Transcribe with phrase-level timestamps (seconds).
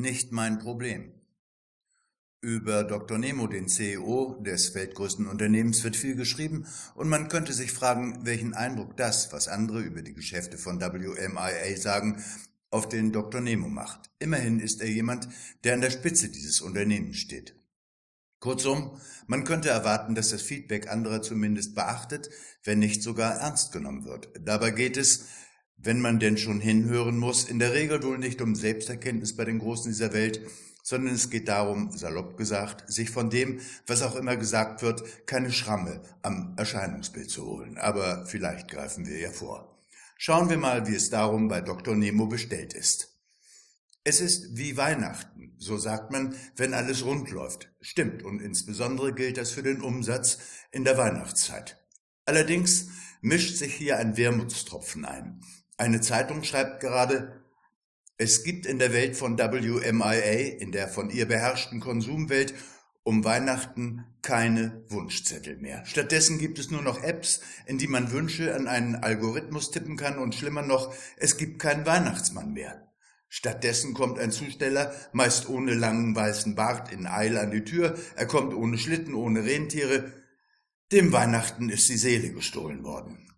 [0.00, 1.12] nicht mein Problem.
[2.42, 3.18] Über Dr.
[3.18, 8.54] Nemo, den CEO des weltgrößten Unternehmens, wird viel geschrieben und man könnte sich fragen, welchen
[8.54, 12.24] Eindruck das, was andere über die Geschäfte von WMIA sagen,
[12.70, 13.40] auf den Dr.
[13.40, 14.10] Nemo macht.
[14.18, 15.28] Immerhin ist er jemand,
[15.64, 17.56] der an der Spitze dieses Unternehmens steht.
[18.38, 22.30] Kurzum, man könnte erwarten, dass das Feedback anderer zumindest beachtet,
[22.64, 24.30] wenn nicht sogar ernst genommen wird.
[24.40, 25.26] Dabei geht es,
[25.82, 29.58] wenn man denn schon hinhören muss, in der Regel wohl nicht um Selbsterkenntnis bei den
[29.58, 30.40] Großen dieser Welt,
[30.82, 35.52] sondern es geht darum, salopp gesagt, sich von dem, was auch immer gesagt wird, keine
[35.52, 37.78] Schramme am Erscheinungsbild zu holen.
[37.78, 39.78] Aber vielleicht greifen wir ja vor.
[40.16, 41.94] Schauen wir mal, wie es darum bei Dr.
[41.94, 43.16] Nemo bestellt ist.
[44.02, 47.70] Es ist wie Weihnachten, so sagt man, wenn alles rund läuft.
[47.80, 50.38] Stimmt, und insbesondere gilt das für den Umsatz
[50.72, 51.78] in der Weihnachtszeit.
[52.24, 52.88] Allerdings
[53.20, 55.42] mischt sich hier ein Wermutstropfen ein.
[55.80, 57.40] Eine Zeitung schreibt gerade,
[58.18, 62.52] es gibt in der Welt von WMIA, in der von ihr beherrschten Konsumwelt,
[63.02, 65.86] um Weihnachten keine Wunschzettel mehr.
[65.86, 70.18] Stattdessen gibt es nur noch Apps, in die man Wünsche an einen Algorithmus tippen kann
[70.18, 72.92] und schlimmer noch, es gibt keinen Weihnachtsmann mehr.
[73.28, 78.26] Stattdessen kommt ein Zusteller, meist ohne langen weißen Bart, in Eile an die Tür, er
[78.26, 80.12] kommt ohne Schlitten, ohne Rentiere.
[80.92, 83.29] Dem Weihnachten ist die Seele gestohlen worden.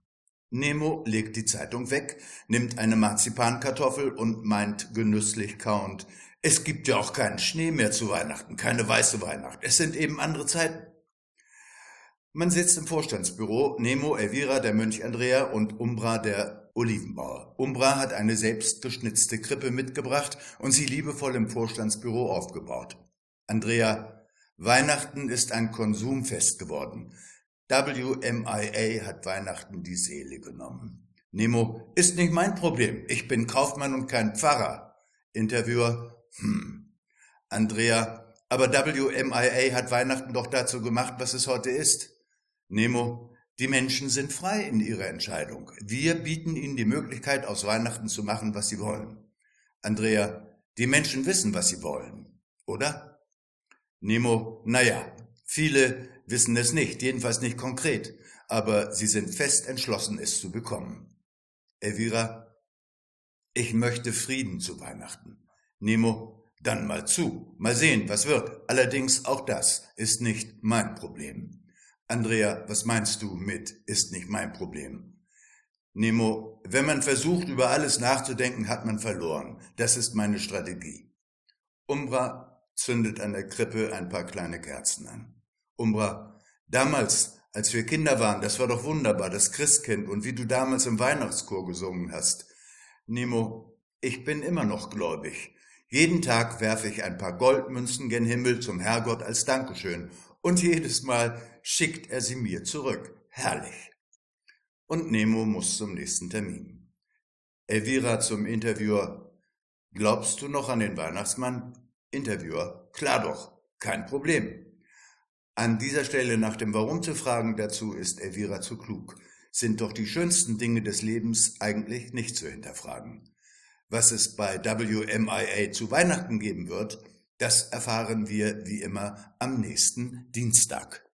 [0.52, 6.06] Nemo legt die Zeitung weg, nimmt eine Marzipankartoffel und meint genüsslich kauend,
[6.44, 9.60] es gibt ja auch keinen Schnee mehr zu Weihnachten, keine weiße Weihnacht.
[9.62, 10.88] Es sind eben andere Zeiten.
[12.32, 17.54] Man sitzt im Vorstandsbüro, Nemo, Elvira, der Mönch Andrea und Umbra, der Olivenbauer.
[17.58, 22.96] Umbra hat eine selbstgeschnitzte Krippe mitgebracht und sie liebevoll im Vorstandsbüro aufgebaut.
[23.46, 27.14] Andrea, Weihnachten ist ein Konsumfest geworden.
[27.72, 31.08] WMIA hat Weihnachten die Seele genommen.
[31.30, 33.04] Nemo, ist nicht mein Problem.
[33.08, 34.94] Ich bin Kaufmann und kein Pfarrer.
[35.32, 36.92] Interviewer, hm.
[37.48, 42.10] Andrea, aber WMIA hat Weihnachten doch dazu gemacht, was es heute ist.
[42.68, 45.72] Nemo, die Menschen sind frei in ihrer Entscheidung.
[45.80, 49.16] Wir bieten ihnen die Möglichkeit, aus Weihnachten zu machen, was sie wollen.
[49.80, 50.46] Andrea,
[50.76, 53.20] die Menschen wissen, was sie wollen, oder?
[54.00, 55.10] Nemo, naja,
[55.52, 58.18] viele wissen es nicht, jedenfalls nicht konkret,
[58.48, 61.14] aber sie sind fest entschlossen, es zu bekommen.
[61.80, 62.56] Elvira,
[63.52, 65.46] ich möchte Frieden zu Weihnachten.
[65.78, 68.62] Nemo, dann mal zu, mal sehen, was wird.
[68.70, 71.66] Allerdings auch das ist nicht mein Problem.
[72.08, 75.26] Andrea, was meinst du mit ist nicht mein Problem?
[75.92, 79.60] Nemo, wenn man versucht, über alles nachzudenken, hat man verloren.
[79.76, 81.12] Das ist meine Strategie.
[81.86, 85.41] Umbra zündet an der Krippe ein paar kleine Kerzen an.
[85.76, 90.46] Umbra, damals, als wir Kinder waren, das war doch wunderbar, das Christkind und wie du
[90.46, 92.46] damals im Weihnachtschor gesungen hast.
[93.06, 95.54] Nemo, ich bin immer noch gläubig.
[95.88, 101.02] Jeden Tag werfe ich ein paar Goldmünzen gen Himmel zum Herrgott als Dankeschön und jedes
[101.02, 103.14] Mal schickt er sie mir zurück.
[103.28, 103.90] Herrlich.
[104.86, 106.92] Und Nemo muss zum nächsten Termin.
[107.66, 109.38] Elvira zum Interviewer.
[109.94, 111.78] Glaubst du noch an den Weihnachtsmann?
[112.10, 112.90] Interviewer.
[112.92, 113.52] Klar doch.
[113.78, 114.71] Kein Problem.
[115.54, 119.16] An dieser Stelle nach dem Warum zu fragen, dazu ist Elvira zu klug.
[119.50, 123.28] Sind doch die schönsten Dinge des Lebens eigentlich nicht zu hinterfragen.
[123.90, 127.04] Was es bei WMIA zu Weihnachten geben wird,
[127.36, 131.04] das erfahren wir wie immer am nächsten Dienstag.